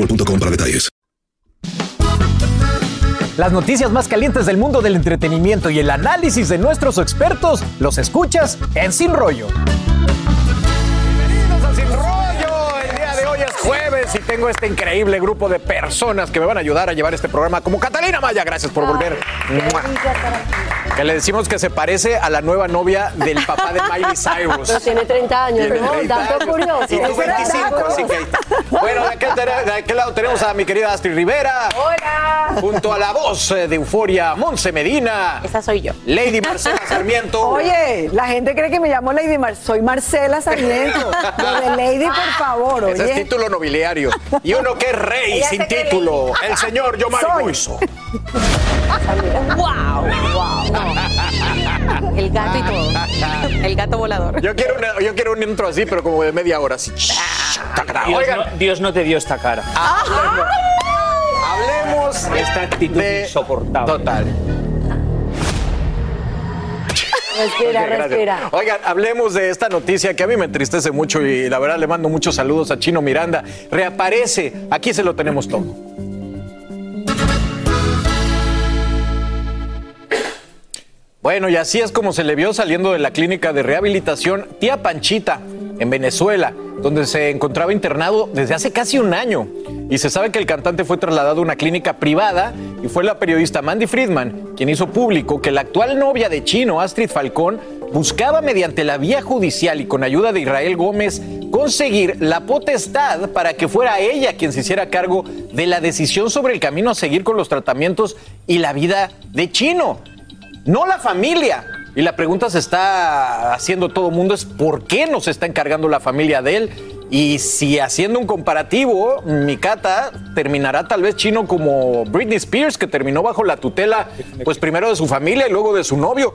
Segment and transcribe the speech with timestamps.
[0.00, 0.88] boostmobile.com para detalles.
[3.36, 7.96] Las noticias más calientes del mundo del entretenimiento y el análisis de nuestros expertos los
[7.96, 9.46] escuchas en Sin Rollo.
[11.16, 12.80] Bienvenidos a Sin Rollo.
[12.82, 16.46] El día de hoy es jueves y tengo este increíble grupo de personas que me
[16.46, 18.44] van a ayudar a llevar este programa, como Catalina Maya.
[18.44, 19.16] Gracias por volver.
[21.00, 24.68] Que le decimos que se parece a la nueva novia del papá de Miley Cyrus.
[24.68, 25.92] Pero tiene 30 años, Tiene ¿no?
[25.92, 26.46] 30 Dato años.
[26.46, 26.94] curioso.
[26.94, 28.18] Y tú 25, así que.
[28.68, 31.70] Bueno, de aquel lado tenemos a mi querida Astrid Rivera.
[31.74, 32.60] Hola.
[32.60, 35.40] Junto a la voz eh, de Euforia, Monse Medina.
[35.42, 35.94] Esa soy yo.
[36.04, 37.48] Lady Marcela Sarmiento.
[37.48, 39.56] Oye, la gente cree que me llamo Lady Mar.
[39.56, 41.10] Soy Marcela Sarmiento.
[41.38, 44.10] Lo de Lady, por favor, Ese es título nobiliario.
[44.42, 46.34] Y uno que es rey Ella sin título.
[46.46, 47.42] El señor Yomar Soy.
[47.44, 47.78] Moiso.
[49.56, 50.29] ¡Wow!
[52.20, 52.90] El gato y todo.
[53.64, 54.40] El gato volador.
[54.42, 56.74] Yo quiero, una- yo quiero un intro así, pero como de media hora.
[56.76, 56.90] Así.
[56.92, 59.62] Dios, Oigan, no, Dios no te dio esta cara.
[61.46, 63.22] hablemos Esta actitud de...
[63.22, 63.92] insoportable.
[63.92, 64.24] Total.
[67.38, 68.08] Respira, Gracias.
[68.10, 68.48] respira.
[68.52, 71.86] Oigan, hablemos de esta noticia que a mí me entristece mucho y la verdad le
[71.86, 73.42] mando muchos saludos a Chino Miranda.
[73.70, 75.64] Reaparece, aquí se lo tenemos todo.
[81.22, 84.82] Bueno, y así es como se le vio saliendo de la clínica de rehabilitación Tía
[84.82, 85.42] Panchita,
[85.78, 89.46] en Venezuela, donde se encontraba internado desde hace casi un año.
[89.90, 93.18] Y se sabe que el cantante fue trasladado a una clínica privada y fue la
[93.18, 97.60] periodista Mandy Friedman quien hizo público que la actual novia de Chino, Astrid Falcón,
[97.92, 101.20] buscaba mediante la vía judicial y con ayuda de Israel Gómez
[101.50, 106.54] conseguir la potestad para que fuera ella quien se hiciera cargo de la decisión sobre
[106.54, 108.16] el camino a seguir con los tratamientos
[108.46, 109.98] y la vida de Chino
[110.64, 111.64] no la familia.
[111.96, 115.88] Y la pregunta se está haciendo todo el mundo es ¿por qué nos está encargando
[115.88, 116.70] la familia de él?
[117.10, 122.86] Y si haciendo un comparativo, mi cata terminará tal vez chino como Britney Spears, que
[122.86, 124.08] terminó bajo la tutela,
[124.44, 126.34] pues primero de su familia y luego de su novio.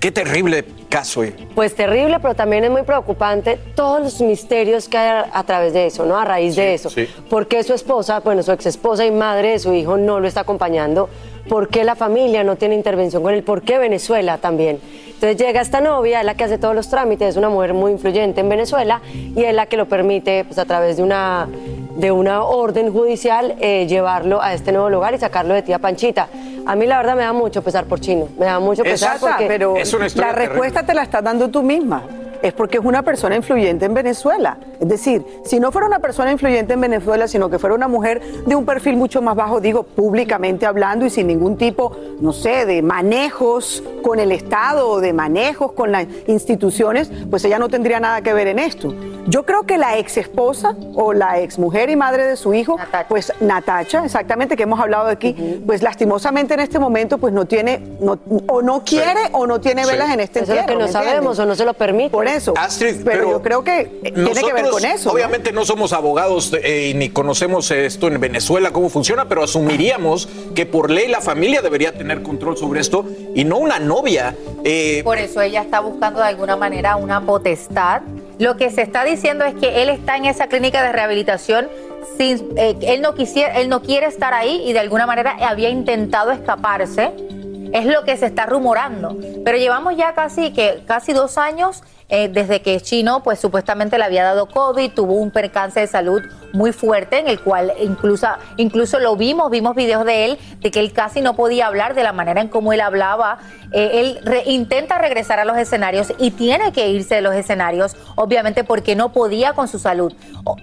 [0.00, 1.24] Qué terrible caso.
[1.24, 1.34] eh.
[1.54, 5.86] Pues terrible, pero también es muy preocupante todos los misterios que hay a, través de
[5.86, 6.18] eso, ¿no?
[6.18, 6.90] A raíz de eso.
[6.90, 7.08] sí.
[7.30, 10.28] ¿Por qué su esposa, bueno, su ex esposa y madre de su hijo no lo
[10.28, 11.08] está acompañando?
[11.48, 13.42] ¿Por qué la familia no tiene intervención con él?
[13.42, 14.80] ¿Por qué Venezuela también?
[15.06, 17.90] Entonces llega esta novia, es la que hace todos los trámites, es una mujer muy
[17.90, 21.48] influyente en Venezuela y es la que lo permite, pues a través de una,
[21.96, 26.28] de una orden judicial, eh, llevarlo a este nuevo lugar y sacarlo de tía Panchita.
[26.66, 29.26] A mí la verdad me da mucho pesar por Chino, me da mucho pesar Exacto,
[29.26, 29.46] porque...
[29.46, 30.86] pero Es una historia la respuesta terrible.
[30.86, 32.04] te la estás dando tú misma.
[32.42, 34.58] Es porque es una persona influyente en Venezuela.
[34.80, 38.20] Es decir, si no fuera una persona influyente en Venezuela, sino que fuera una mujer
[38.46, 42.64] de un perfil mucho más bajo, digo, públicamente hablando y sin ningún tipo, no sé,
[42.66, 47.98] de manejos con el Estado o de manejos con las instituciones, pues ella no tendría
[48.00, 48.94] nada que ver en esto.
[49.26, 52.76] Yo creo que la ex esposa o la ex mujer y madre de su hijo,
[52.78, 53.08] Natacha.
[53.08, 57.82] pues Natacha, exactamente, que hemos hablado aquí, pues lastimosamente en este momento, pues no tiene,
[58.00, 59.90] no- o no quiere o no tiene Sí.
[59.90, 62.10] velas en este Eso es que entierro, no sabemos o no se lo permite.
[62.10, 62.54] Por eso.
[62.56, 65.08] Astrid, pero, pero yo creo que eh, tiene que ver con eso.
[65.08, 65.14] ¿no?
[65.14, 70.28] Obviamente no somos abogados eh, y ni conocemos esto en Venezuela, cómo funciona, pero asumiríamos
[70.54, 73.04] que por ley la familia debería tener control sobre esto
[73.34, 74.34] y no una novia.
[74.64, 78.02] Eh, Por eso ella está buscando de alguna manera una potestad.
[78.38, 81.68] Lo que se está diciendo es que él está en esa clínica de rehabilitación
[82.16, 85.70] sin, eh, él no quisiera, él no quiere estar ahí y de alguna manera había
[85.70, 87.12] intentado escaparse.
[87.72, 89.16] Es lo que se está rumorando.
[89.44, 93.98] Pero llevamos ya casi que casi dos años eh, desde que es chino, pues supuestamente
[93.98, 96.22] le había dado COVID, tuvo un percance de salud
[96.54, 98.26] muy fuerte en el cual incluso,
[98.56, 102.02] incluso lo vimos, vimos videos de él, de que él casi no podía hablar de
[102.02, 103.38] la manera en cómo él hablaba.
[103.72, 107.96] Eh, él re- intenta regresar a los escenarios y tiene que irse de los escenarios,
[108.14, 110.12] obviamente porque no podía con su salud.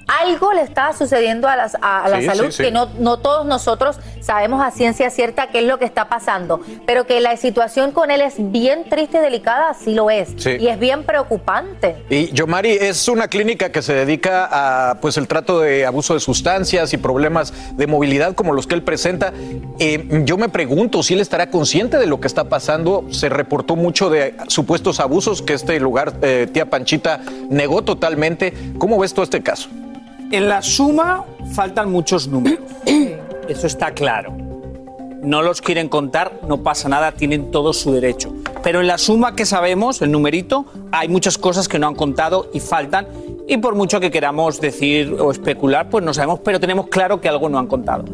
[0.07, 2.63] Algo le está sucediendo a, las- a- a la Sí, salud sí, sí.
[2.63, 6.61] que no, no todos nosotros sabemos a ciencia cierta qué es lo que está pasando,
[6.87, 10.29] pero que la situación con él es bien triste y delicada, sí lo es.
[10.45, 12.03] Y es bien preocupante.
[12.09, 14.47] Y Yomari es una clínica que se dedica
[14.89, 18.75] a pues el trato de abuso de sustancias y problemas de movilidad como los que
[18.75, 19.33] él presenta.
[19.79, 22.94] Eh, yo me pregunto si él estará consciente de lo que está pasando.
[23.09, 28.53] Se reportó mucho de supuestos abusos que este lugar, eh, tía Panchita, negó totalmente.
[28.77, 29.69] ¿Cómo ves tú este caso?
[30.31, 32.59] En la suma faltan muchos números.
[33.47, 34.35] Eso está claro.
[35.21, 38.33] No los quieren contar, no pasa nada, tienen todo su derecho.
[38.63, 42.49] Pero en la suma que sabemos, el numerito, hay muchas cosas que no han contado
[42.53, 43.07] y faltan.
[43.47, 47.29] Y por mucho que queramos decir o especular, pues no sabemos, pero tenemos claro que
[47.29, 48.05] algo no han contado.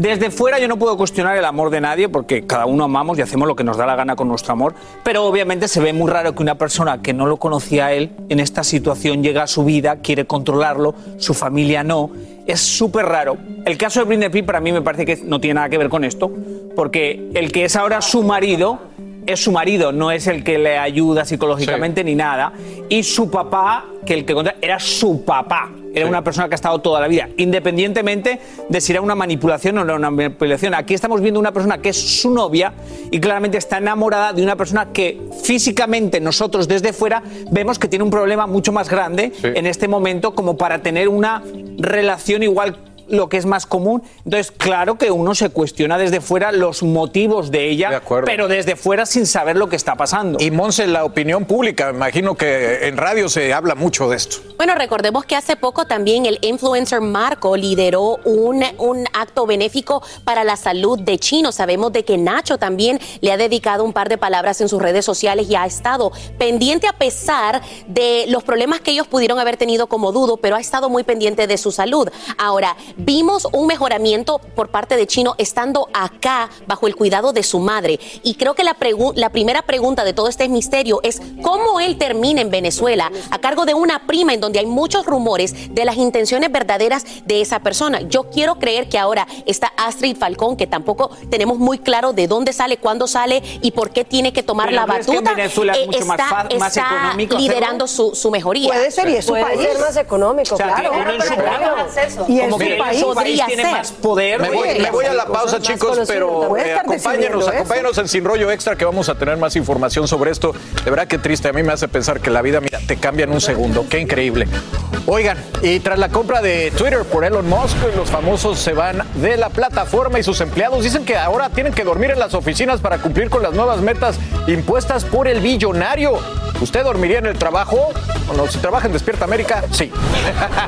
[0.00, 3.20] Desde fuera yo no puedo cuestionar el amor de nadie porque cada uno amamos y
[3.20, 4.74] hacemos lo que nos da la gana con nuestro amor,
[5.04, 8.10] pero obviamente se ve muy raro que una persona que no lo conocía a él
[8.30, 12.10] en esta situación llega a su vida, quiere controlarlo, su familia no.
[12.46, 13.36] Es súper raro.
[13.66, 15.90] El caso de Britney Spears para mí me parece que no tiene nada que ver
[15.90, 16.32] con esto,
[16.74, 18.78] porque el que es ahora su marido
[19.26, 22.54] es su marido, no es el que le ayuda psicológicamente ni nada.
[22.88, 25.68] Y su papá, que el que contra- era su papá.
[25.94, 29.78] Era una persona que ha estado toda la vida, independientemente de si era una manipulación
[29.78, 30.74] o no era una manipulación.
[30.74, 32.72] Aquí estamos viendo una persona que es su novia
[33.10, 38.04] y claramente está enamorada de una persona que físicamente nosotros desde fuera vemos que tiene
[38.04, 41.42] un problema mucho más grande en este momento como para tener una
[41.78, 42.76] relación igual
[43.10, 44.02] lo que es más común.
[44.24, 49.06] Entonces, claro que uno se cuestiona desde fuera los motivos de ella, pero desde fuera
[49.06, 50.38] sin saber lo que está pasando.
[50.40, 54.38] Y Monse, la opinión pública, me imagino que en radio se habla mucho de esto.
[54.56, 60.44] Bueno, recordemos que hace poco también el influencer Marco lideró un, un acto benéfico para
[60.44, 61.52] la salud de Chino.
[61.52, 65.04] Sabemos de que Nacho también le ha dedicado un par de palabras en sus redes
[65.04, 69.86] sociales y ha estado pendiente a pesar de los problemas que ellos pudieron haber tenido
[69.86, 72.08] como dudo, pero ha estado muy pendiente de su salud.
[72.38, 77.58] Ahora, vimos un mejoramiento por parte de Chino estando acá bajo el cuidado de su
[77.58, 77.98] madre.
[78.22, 81.96] Y creo que la, pregu- la primera pregunta de todo este misterio es cómo él
[81.98, 85.96] termina en Venezuela a cargo de una prima en donde hay muchos rumores de las
[85.96, 88.00] intenciones verdaderas de esa persona.
[88.02, 92.52] Yo quiero creer que ahora está Astrid Falcón, que tampoco tenemos muy claro de dónde
[92.52, 95.24] sale, cuándo sale y por qué tiene que tomar Pero la ¿no crees que en
[95.24, 95.36] batuta.
[95.36, 97.38] Venezuela es Eh, mucho más está, fa- más está económico hacerlo?
[97.54, 98.68] liderando su, su mejoría.
[98.68, 99.60] Puede ser, y es su Puede país.
[99.60, 100.90] ser más económico, O sea, que claro.
[101.00, 102.28] uno en su país-.
[102.28, 103.72] Y como su país país podría tiene ser.
[103.72, 104.40] más poder.
[104.40, 104.80] Me voy, güey.
[104.80, 107.50] me voy a la pausa, chicos, pero eh, acompáñenos, eso.
[107.50, 110.54] acompáñenos en Sin Rollo Extra que vamos a tener más información sobre esto.
[110.84, 113.24] De verdad que triste, a mí me hace pensar que la vida, mira, te cambia
[113.24, 113.86] en un segundo.
[113.88, 114.46] Qué increíble.
[115.06, 119.36] Oigan, y tras la compra de Twitter por Elon Musk, los famosos se van de
[119.36, 122.98] la plataforma y sus empleados dicen que ahora tienen que dormir en las oficinas para
[122.98, 124.16] cumplir con las nuevas metas
[124.46, 126.18] impuestas por el billonario.
[126.60, 127.92] ¿Usted dormiría en el trabajo?
[128.26, 129.90] Bueno, si trabaja en Despierta América, sí.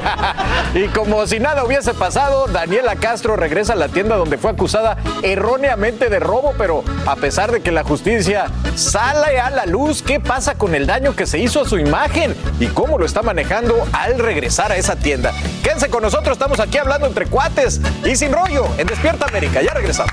[0.75, 4.97] y como si nada hubiese pasado, Daniela Castro regresa a la tienda donde fue acusada
[5.23, 10.19] erróneamente de robo, pero a pesar de que la justicia sale a la luz, ¿qué
[10.19, 13.87] pasa con el daño que se hizo a su imagen y cómo lo está manejando
[13.93, 15.33] al regresar a esa tienda?
[15.63, 19.61] Quédense con nosotros, estamos aquí hablando entre cuates y sin rollo en Despierta América.
[19.61, 20.13] Ya regresamos.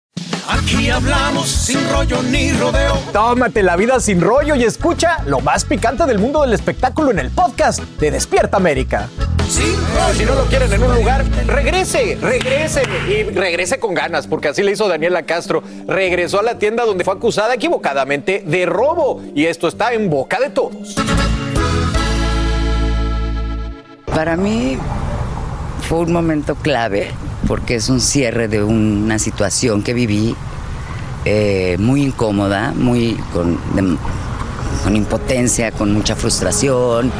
[0.51, 2.97] Aquí hablamos sin rollo ni rodeo.
[3.13, 7.19] Tómate la vida sin rollo y escucha lo más picante del mundo del espectáculo en
[7.19, 9.07] el podcast de Despierta América.
[9.47, 9.77] Sin
[10.13, 14.61] Si no lo quieren en un lugar, regrese, regrese y regrese con ganas, porque así
[14.61, 15.63] le hizo Daniela Castro.
[15.87, 20.37] Regresó a la tienda donde fue acusada equivocadamente de robo y esto está en boca
[20.41, 20.95] de todos.
[24.05, 24.77] Para mí
[25.87, 27.11] fue un momento clave
[27.51, 30.37] porque es un cierre de una situación que viví
[31.25, 33.97] eh, muy incómoda, muy con, de-
[34.85, 37.11] con impotencia, con mucha frustración.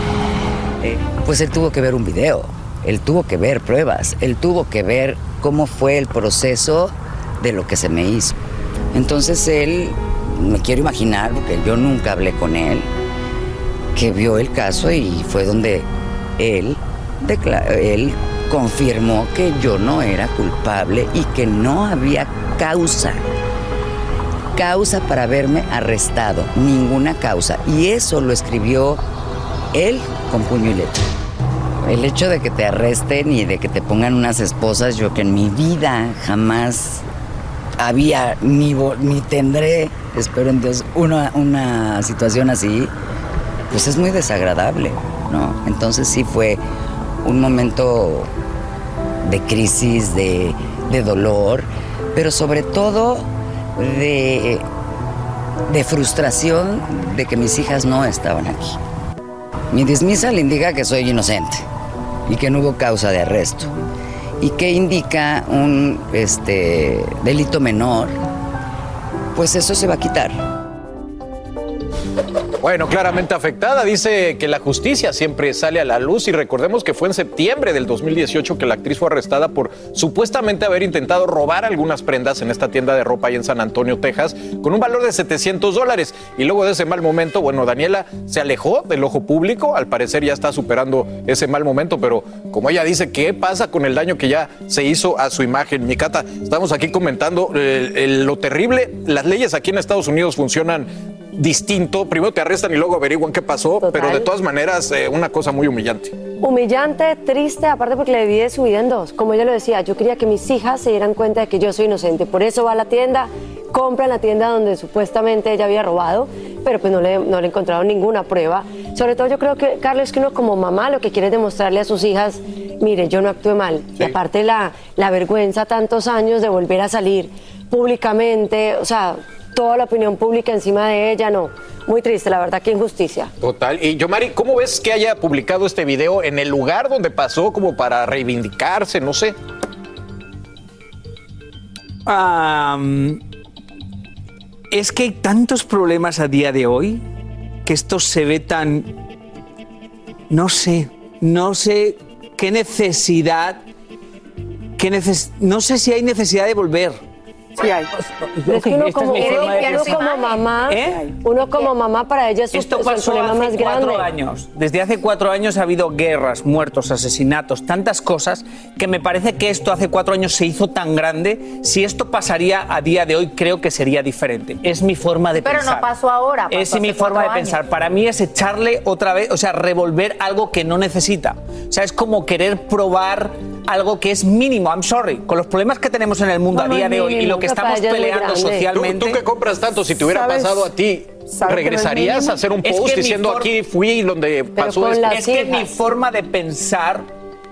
[0.83, 0.95] Eh,
[1.25, 2.45] pues él tuvo que ver un video,
[2.85, 6.89] él tuvo que ver pruebas, él tuvo que ver cómo fue el proceso
[7.43, 8.33] de lo que se me hizo.
[8.95, 9.89] Entonces él,
[10.41, 12.79] me quiero imaginar, porque yo nunca hablé con él,
[13.97, 15.81] que vio el caso y fue donde
[16.39, 16.77] él,
[17.81, 18.13] él
[18.51, 22.27] confirmó que yo no era culpable y que no había
[22.59, 23.13] causa,
[24.57, 27.57] causa para haberme arrestado, ninguna causa.
[27.65, 28.97] Y eso lo escribió
[29.73, 29.99] él
[30.31, 31.03] con puño y letra.
[31.89, 35.21] El hecho de que te arresten y de que te pongan unas esposas, yo que
[35.21, 37.01] en mi vida jamás
[37.79, 42.87] había ni, ni tendré, espero en Dios, una, una situación así,
[43.71, 44.91] pues es muy desagradable,
[45.31, 45.53] ¿no?
[45.65, 46.57] Entonces sí fue
[47.25, 48.23] un momento
[49.29, 50.53] de crisis, de,
[50.91, 51.63] de dolor,
[52.15, 53.17] pero sobre todo
[53.77, 54.59] de,
[55.73, 56.81] de frustración
[57.15, 58.77] de que mis hijas no estaban aquí.
[59.71, 61.57] Mi dismisa le indica que soy inocente
[62.29, 63.65] y que no hubo causa de arresto.
[64.41, 68.07] ¿Y que indica un este, delito menor?
[69.35, 70.50] Pues eso se va a quitar.
[72.61, 73.83] Bueno, claramente afectada.
[73.83, 77.73] Dice que la justicia siempre sale a la luz y recordemos que fue en septiembre
[77.73, 82.51] del 2018 que la actriz fue arrestada por supuestamente haber intentado robar algunas prendas en
[82.51, 86.13] esta tienda de ropa ahí en San Antonio, Texas, con un valor de 700 dólares.
[86.37, 89.75] Y luego de ese mal momento, bueno, Daniela se alejó del ojo público.
[89.75, 93.85] Al parecer ya está superando ese mal momento, pero como ella dice, ¿qué pasa con
[93.85, 95.87] el daño que ya se hizo a su imagen?
[95.87, 98.93] Mikata, estamos aquí comentando eh, lo terrible.
[99.07, 100.85] Las leyes aquí en Estados Unidos funcionan
[101.41, 102.05] distinto.
[102.05, 105.51] Primero te arrestan y luego averiguan qué pasó, pero de todas maneras, eh, una cosa
[105.51, 106.11] muy humillante.
[106.39, 109.11] Humillante, triste, aparte porque le divide su vida en dos.
[109.11, 111.73] Como ella lo decía, yo quería que mis hijas se dieran cuenta de que yo
[111.73, 112.27] soy inocente.
[112.27, 113.27] Por eso va a la tienda,
[113.71, 116.27] compra en la tienda donde supuestamente ella había robado,
[116.63, 118.63] pero pues no le, no le encontraron ninguna prueba.
[118.95, 121.79] Sobre todo yo creo que, Carlos, que uno como mamá lo que quiere es demostrarle
[121.79, 122.39] a sus hijas,
[122.81, 123.81] mire, yo no actué mal.
[123.97, 127.31] Y aparte la, la vergüenza tantos años de volver a salir
[127.71, 129.15] públicamente, o sea,
[129.53, 131.49] toda la opinión pública encima de ella, no.
[131.87, 133.29] Muy triste, la verdad, qué injusticia.
[133.39, 133.83] Total.
[133.83, 137.75] Y Yomari, ¿cómo ves que haya publicado este video en el lugar donde pasó como
[137.75, 139.01] para reivindicarse?
[139.01, 139.33] No sé.
[144.71, 147.01] Es que hay tantos problemas a día de hoy
[147.65, 148.83] que esto se ve tan...
[150.29, 150.89] No sé,
[151.19, 151.97] no sé
[152.37, 153.57] qué necesidad...
[154.77, 156.91] Qué neces- no sé si hay necesidad de volver.
[157.61, 157.85] Sí hay.
[158.45, 161.13] Pero es que uno como, uno como mamá, ¿Eh?
[161.23, 163.85] uno como mamá para ella es, Esto pasó problema hace más grande.
[163.85, 164.49] cuatro años.
[164.55, 168.45] Desde hace cuatro años ha habido guerras, muertos, asesinatos, tantas cosas
[168.77, 171.59] que me parece que esto hace cuatro años se hizo tan grande.
[171.63, 174.57] Si esto pasaría a día de hoy, creo que sería diferente.
[174.63, 175.75] Es mi forma de Pero pensar.
[175.75, 176.45] no pasó ahora.
[176.45, 177.35] pasó Es mi forma de años.
[177.35, 177.65] pensar.
[177.69, 181.35] Para mí es echarle otra vez, o sea, revolver algo que no necesita.
[181.67, 183.31] O sea, es como querer probar
[183.67, 184.69] algo que es mínimo.
[184.69, 185.17] I'm sorry.
[185.25, 187.15] Con los problemas que tenemos en el mundo No, no a día es de hoy
[187.15, 189.05] y lo que estamos es peleando socialmente.
[189.05, 190.43] ¿Tú, tú que compras tanto, si te hubiera ¿Sabes?
[190.43, 193.31] pasado a ti, ¿Sabes que es ¿regresarías a hacer un Es post que mi diciendo
[193.31, 195.07] for- aquí fui donde pasó esto?
[195.11, 197.01] es que mi forma de pensar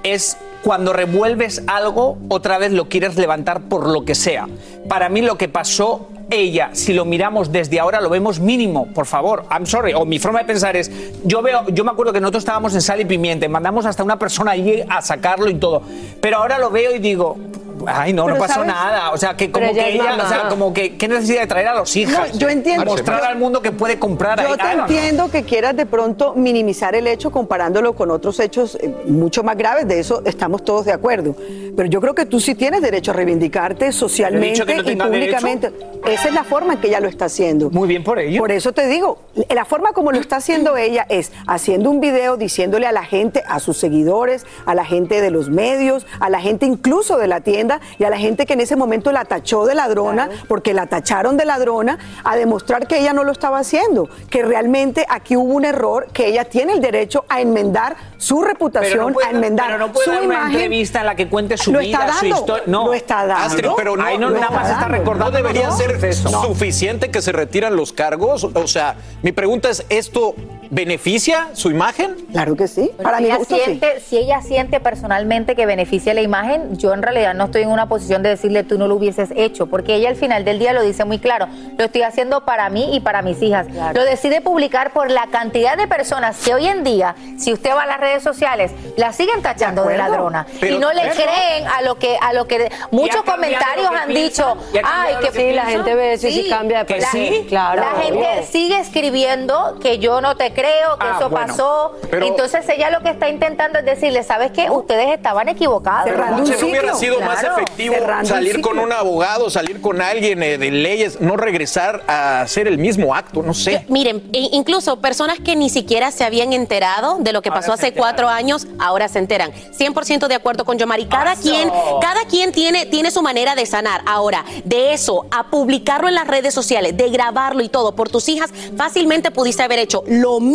[0.03, 4.47] es cuando revuelves algo, otra vez lo quieres levantar por lo que sea.
[4.89, 9.05] Para mí lo que pasó ella, si lo miramos desde ahora, lo vemos mínimo, por
[9.05, 9.45] favor.
[9.51, 9.93] I'm sorry.
[9.93, 10.91] O mi forma de pensar es,
[11.23, 14.19] yo veo, yo me acuerdo que nosotros estábamos en Sal y Pimiente, mandamos hasta una
[14.19, 15.81] persona allí a sacarlo y todo.
[16.21, 17.37] Pero ahora lo veo y digo,
[17.85, 18.67] ay no, Pero no pasó ¿sabes?
[18.67, 19.11] nada.
[19.11, 21.75] O sea, que como que ella, o sea, como que qué necesidad de traer a
[21.75, 22.13] los hijos.
[22.13, 22.85] No, yo entiendo.
[22.85, 24.41] Mostrar al mundo que puede comprar.
[24.41, 24.57] Yo ahí.
[24.57, 29.43] te entiendo que quieras de pronto minimizar el hecho comparándolo con otros hechos eh, mucho
[29.43, 31.35] más graves, de eso estamos todos de acuerdo.
[31.75, 35.69] Pero yo creo que tú sí tienes derecho a reivindicarte socialmente y públicamente.
[35.69, 35.99] derecho?
[36.19, 37.69] Es esa es la forma en que ella lo está haciendo.
[37.69, 38.41] Muy bien por ello.
[38.41, 42.35] Por eso te digo, la forma como lo está haciendo ella es haciendo un video
[42.35, 46.41] diciéndole a la gente, a sus seguidores, a la gente de los medios, a la
[46.41, 49.65] gente incluso de la tienda y a la gente que en ese momento la tachó
[49.65, 54.09] de ladrona, porque la tacharon de ladrona, a demostrar que ella no lo estaba haciendo,
[54.29, 59.13] que realmente aquí hubo un error, que ella tiene el derecho a enmendar su reputación,
[59.13, 60.51] puede- a enmendar pero no puede su dar una imagen.
[60.55, 62.63] entrevista en la que cuente su Lo vida, está su dando, historia.
[62.67, 63.45] No, lo está dando.
[63.45, 65.31] Astrid, pero no, Ahí no, no- nada más está recordando.
[65.31, 65.97] ¿No debería ser.
[66.25, 66.43] No.
[66.43, 68.43] suficiente que se retiran los cargos?
[68.43, 70.35] O sea, mi pregunta es, ¿esto
[70.69, 72.15] beneficia su imagen?
[72.31, 72.91] Claro que sí.
[73.01, 77.33] Bueno, si ella siente, Si ella siente personalmente que beneficia la imagen, yo en realidad
[77.33, 80.15] no estoy en una posición de decirle tú no lo hubieses hecho, porque ella al
[80.15, 81.47] final del día lo dice muy claro,
[81.77, 83.67] lo estoy haciendo para mí y para mis hijas.
[83.93, 87.83] Lo decide publicar por la cantidad de personas que hoy en día, si usted va
[87.83, 91.67] a las redes sociales, la siguen tachando de, ladrona Pero- y no le Pero- creen
[91.67, 94.55] a lo que a lo que muchos comentarios que han piensan?
[94.57, 96.83] dicho, ¿Y ha cambiado ay, que que Sí, la gente ve eso y sí cambia
[96.83, 97.81] de Que sí, Claro.
[97.81, 101.47] La gente sigue escribiendo que yo no te creo, que Ah, eso bueno.
[101.47, 101.91] pasó.
[102.09, 104.69] Pero- Entonces ella lo que está intentando es decirle, ¿sabes qué?
[104.69, 106.09] Ustedes estaban equivocados.
[106.09, 110.71] Entonces, ¿no hubiera sido más efectivo salir con un abogado, salir con alguien eh, de
[110.71, 113.41] leyes, no regresar a hacer el mismo acto?
[113.43, 113.85] No sé.
[113.89, 117.93] Miren, i- incluso personas que ni siquiera se habían enterado de lo que pasó hace
[117.93, 119.51] cuatro años, ahora se enteran.
[119.53, 121.05] 100% de acuerdo con Yomari.
[121.07, 121.69] Cada quien,
[122.01, 124.01] cada quien tiene, tiene su manera de sanar.
[124.05, 128.27] Ahora, de eso a publicarlo en las redes sociales, de grabarlo y todo por tus
[128.29, 130.48] hijas, fácilmente pudiste haber hecho lo mismo,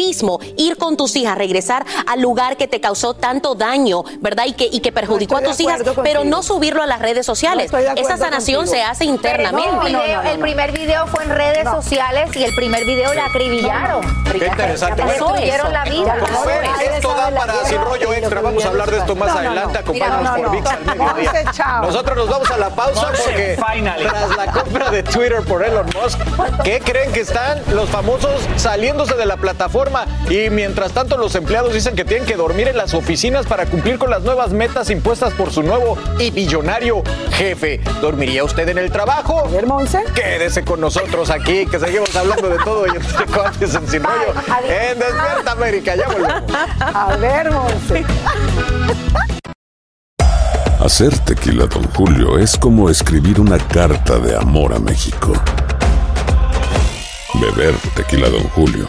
[0.57, 4.45] ir con tus hijas, regresar al lugar que te causó tanto daño, ¿verdad?
[4.47, 7.25] Y que, y que perjudicó No a tus hijas, pero no subirlo a las redes
[7.27, 7.73] sociales.
[7.73, 8.77] No Esa sanación contigo.
[8.77, 9.69] se hace Pero internamente.
[9.87, 14.03] el, video- el primer video fue en redes sociales y el primer video la acribillaron.
[14.31, 15.03] Qué interesante.
[15.05, 16.17] Destruyeron la vida.
[16.95, 18.41] Esto da para sin rollo extra.
[18.41, 19.79] Vamos a hablar de esto más adelante.
[19.79, 20.51] Acompáñanos por.
[20.51, 21.33] VIX al mediodía.
[21.83, 26.19] Nosotros nos vamos a la pausa porque tras la compra de Twitter por Elon Musk,
[26.63, 29.84] ¿qué creen que están los famosos saliéndose de la plataforma?
[30.31, 33.99] Y mientras tanto los empleados dicen que tienen que dormir en las oficinas para cumplir
[33.99, 37.81] con las nuevas metas impuestas por su nuevo y billonario jefe.
[38.01, 39.49] ¿Dormiría usted en el trabajo?
[40.15, 44.35] Quédese con nosotros aquí, que seguimos hablando de todo y entre cuates en Sin Rollo.
[44.69, 46.43] En Despierta América, ya volvemos.
[46.81, 48.05] A ver, Monse.
[50.81, 55.33] Hacer tequila, Don Julio, es como escribir una carta de amor a México.
[57.41, 58.89] Beber tequila, Don Julio,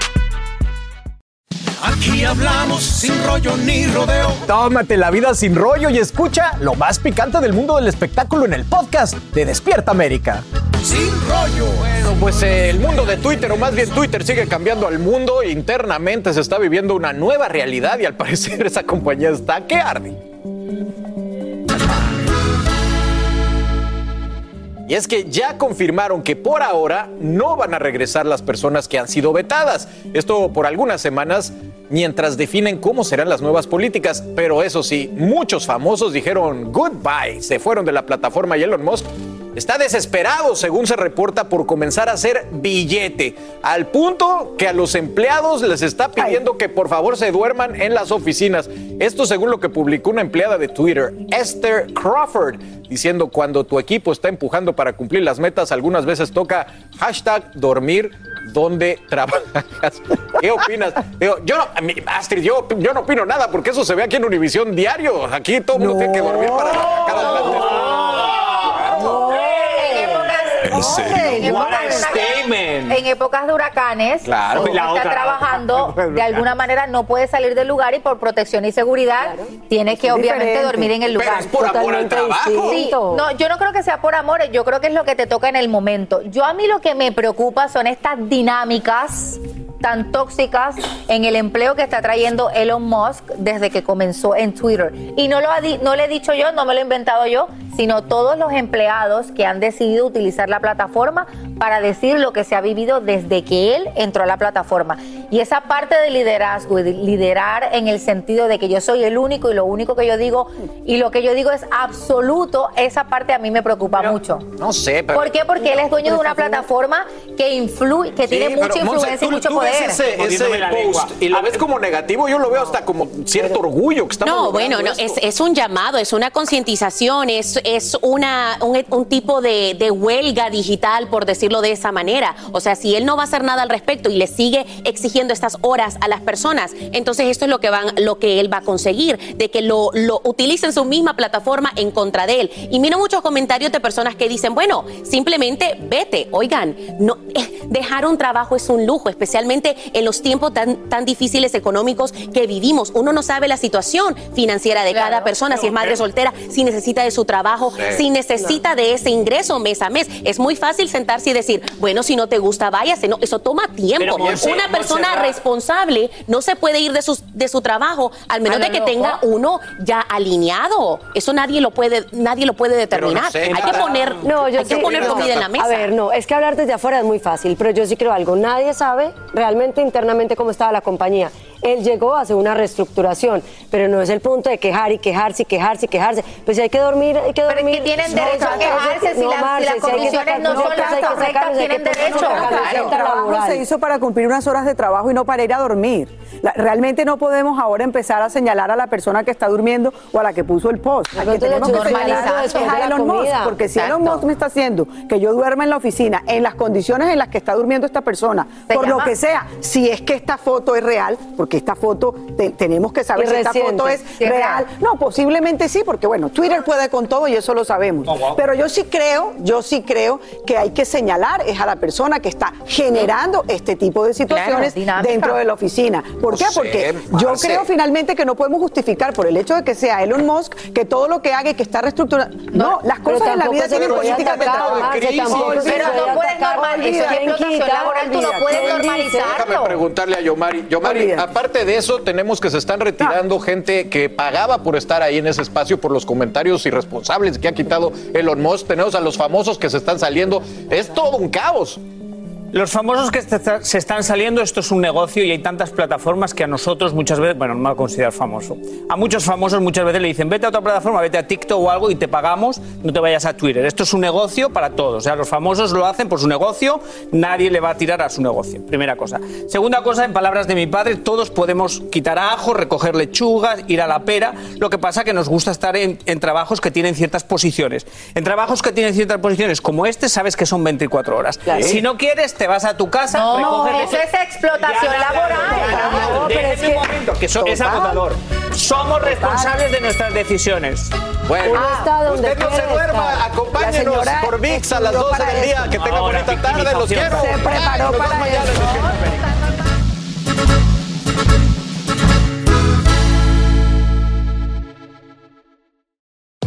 [1.83, 4.31] Aquí hablamos sin rollo ni rodeo.
[4.45, 8.53] Tómate la vida sin rollo y escucha lo más picante del mundo del espectáculo en
[8.53, 10.43] el podcast de Despierta América.
[10.83, 11.65] Sin rollo.
[11.79, 15.41] Bueno, pues eh, el mundo de Twitter, o más bien Twitter, sigue cambiando al mundo.
[15.41, 20.30] Internamente se está viviendo una nueva realidad y al parecer esa compañía está que arde.
[24.91, 28.99] Y es que ya confirmaron que por ahora no van a regresar las personas que
[28.99, 29.87] han sido vetadas.
[30.13, 31.53] Esto por algunas semanas
[31.89, 34.21] mientras definen cómo serán las nuevas políticas.
[34.35, 39.05] Pero eso sí, muchos famosos dijeron goodbye, se fueron de la plataforma y Elon Musk
[39.55, 44.95] está desesperado, según se reporta, por comenzar a hacer billete, al punto que a los
[44.95, 48.69] empleados les está pidiendo que por favor se duerman en las oficinas.
[48.99, 52.59] Esto según lo que publicó una empleada de Twitter, Esther Crawford,
[52.89, 56.67] diciendo cuando tu equipo está empujando para cumplir las metas, algunas veces toca
[56.99, 58.11] hashtag dormir
[58.53, 60.01] donde trabajas.
[60.41, 60.93] ¿Qué opinas?
[61.19, 61.67] Digo, yo no,
[62.07, 65.25] Astrid, yo, yo no opino nada porque eso se ve aquí en Univisión Diario.
[65.25, 67.80] Aquí todo el mundo tiene que dormir para adelante.
[70.71, 71.53] ¿En serio?
[71.53, 72.91] What a statement.
[72.91, 74.65] En épocas de huracanes, Claro.
[74.65, 75.21] si La uno está otra.
[75.23, 79.35] trabajando, de alguna manera no puede salir del lugar y por protección y seguridad
[79.69, 80.63] tiene que Es obviamente diferente.
[80.65, 81.41] dormir en el Pero lugar.
[81.41, 82.69] es por amor al trabajo.
[82.71, 85.15] Sí, no, yo no creo que sea por amor, yo creo que es lo que
[85.15, 86.21] te toca en el momento.
[86.23, 89.39] Yo a mí lo que me preocupa son estas dinámicas
[89.81, 90.75] tan tóxicas
[91.07, 94.93] en el empleo que está trayendo Elon Musk desde que comenzó en Twitter.
[95.17, 97.25] Y no lo, ha di- no lo he dicho yo, no me lo he inventado
[97.25, 101.27] yo, sino todos los empleados que han decidido utilizar la plataforma
[101.59, 104.97] para decir lo que se ha vivido desde que él entró a la plataforma.
[105.29, 109.03] Y esa parte de liderazgo, y de liderar en el sentido de que yo soy
[109.03, 110.47] el único y lo único que yo digo
[110.85, 114.39] y lo que yo digo es absoluto, esa parte a mí me preocupa mucho.
[114.59, 115.19] No sé, pero.
[115.19, 115.41] ¿Por qué?
[115.45, 117.05] Porque él es dueño de una plataforma
[117.37, 119.71] que influye, que tiene mucha influencia y mucho tú poder.
[119.87, 123.59] ves ese, ese post y lo ves como negativo, yo lo veo hasta como cierto
[123.59, 127.97] orgullo que estamos No, bueno, no, es, es un llamado, es una concientización, es, es
[128.01, 132.35] una, un, un tipo de, de huelga digital, por decirlo de esa manera.
[132.51, 135.33] O sea, si él no va a hacer nada al respecto y le sigue exigiendo
[135.33, 138.57] estas horas a las personas, entonces esto es lo que, van, lo que él va
[138.57, 142.51] a conseguir, de que lo, lo utilicen su misma plataforma en contra de él.
[142.71, 146.27] Y miro muchos comentarios de personas que dicen, bueno, simplemente vete.
[146.31, 151.05] Oigan, no, eh, dejar un trabajo es un lujo, especialmente en los tiempos tan, tan
[151.05, 152.91] difíciles económicos que vivimos.
[152.93, 157.03] Uno no sabe la situación financiera de cada persona, si es madre soltera, si necesita
[157.03, 157.83] de su trabajo, Sí.
[157.97, 160.07] si necesita de ese ingreso mes a mes.
[160.31, 163.07] Es muy fácil sentarse y decir, bueno, si no te gusta, váyase.
[163.07, 164.15] No, eso toma tiempo.
[164.17, 168.59] Pero, Una persona responsable no se puede ir de su, de su trabajo al menos
[168.59, 170.99] no, de que no, tenga uno ya alineado.
[171.13, 173.31] Eso nadie lo puede, nadie lo puede determinar.
[173.31, 175.09] sé, hay que poner, No, yo hay que poner no.
[175.15, 175.65] comida en la mesa.
[175.65, 178.11] A ver, no, es que hablar desde afuera es muy fácil, pero yo sí creo
[178.13, 178.35] algo.
[178.35, 181.29] Nadie sabe realmente internamente cómo estaba la compañía.
[181.61, 185.43] Él llegó a hacer una reestructuración, pero no es el punto de quejar y quejarse
[185.43, 186.23] y quejarse y quejarse.
[186.43, 187.75] Pues si hay que dormir, hay que dormir.
[187.75, 189.75] es que tienen derecho a quejarse, si las- si Marce, las
[190.39, 192.17] no son las hay que tienen derecho.
[192.19, 192.57] Claro.
[192.75, 193.47] El trabajo laboral.
[193.49, 196.17] se hizo para cumplir unas horas de trabajo y no para ir a dormir.
[196.41, 200.19] La- realmente no podemos ahora empezar a señalar a la persona que está durmiendo o
[200.19, 201.11] a la que puso el post.
[201.13, 203.97] Que tenemos que señalar es a Elon Musk, porque si Exacto.
[204.01, 207.17] Elon Musk me está haciendo que yo duerma en la oficina en las condiciones en
[207.19, 210.37] las que está durmiendo esta persona, por llama- lo que sea, si es que esta
[210.37, 214.19] foto es real, porque esta foto te- tenemos que saber Y si esta foto es
[214.19, 214.31] real.
[214.31, 214.65] real.
[214.79, 218.07] No, posiblemente sí, porque bueno, Twitter puede con todo y eso lo sabemos.
[218.37, 220.10] Pero yo sí creo, yo sí creo
[220.45, 224.73] que hay que señalar es a la persona que está generando este tipo de situaciones
[225.03, 226.03] dentro de la oficina.
[226.21, 226.45] ¿Por No qué?
[226.45, 230.03] sé, Porque yo creo finalmente que no podemos justificar por el hecho de que sea
[230.03, 232.37] Elon Musk que todo lo que haga y que está reestructurando.
[232.51, 234.01] No, las cosas en la vida tienen le Pero no
[236.15, 237.13] puedes atacar, normal- eso es olvida.
[237.13, 239.33] explotación ¿Quién laboral, tú no normalizarlo.
[239.47, 240.67] Déjame preguntarle a Yomari.
[240.69, 245.17] Yomari, aparte de eso, tenemos que se están retirando gente que pagaba por estar ahí
[245.17, 248.67] en ese espacio por los comentarios irresponsables que ha quitado Elon Musk.
[248.67, 250.43] Tenemos a los famosos que se están saliendo.
[250.69, 251.79] Es todo un caos.
[252.53, 256.43] Los famosos que se- están saliendo, esto es un negocio y hay tantas plataformas que
[256.43, 258.57] a nosotros muchas veces, bueno, no me considerar famoso.
[258.89, 261.71] A muchos famosos muchas veces le dicen, vete a otra plataforma, vete a TikTok o
[261.71, 263.65] algo y te pagamos, no te vayas a Twitter.
[263.65, 264.95] Esto es un negocio para todos.
[264.97, 266.81] O sea, los famosos lo hacen por su negocio,
[267.13, 268.65] nadie le va a tirar a su negocio.
[268.65, 269.21] Primera cosa.
[269.47, 273.87] Segunda cosa, en palabras de mi padre, todos podemos quitar ajo, recoger lechugas, ir a
[273.87, 274.33] la pera.
[274.57, 277.87] Lo que pasa que nos gusta estar en, en trabajos que tienen ciertas posiciones.
[278.13, 281.39] En trabajos que tienen ciertas posiciones como este, sabes que son 24 horas.
[281.63, 283.19] Si no quieres, te vas a tu casa.
[283.19, 285.37] No, eso es explotación laboral.
[286.11, 288.15] no, Déjeme un momento, que eso es agotador.
[288.51, 290.89] Somos responsables de nuestras decisiones.
[291.27, 291.61] Bueno,
[292.15, 295.63] usted no se duerma, acompáñenos por VIX a las estudió 12 para del día.
[295.69, 297.21] Que tenga Ahora, bonita tarde, los quiero.
[297.21, 298.19] Se preparó para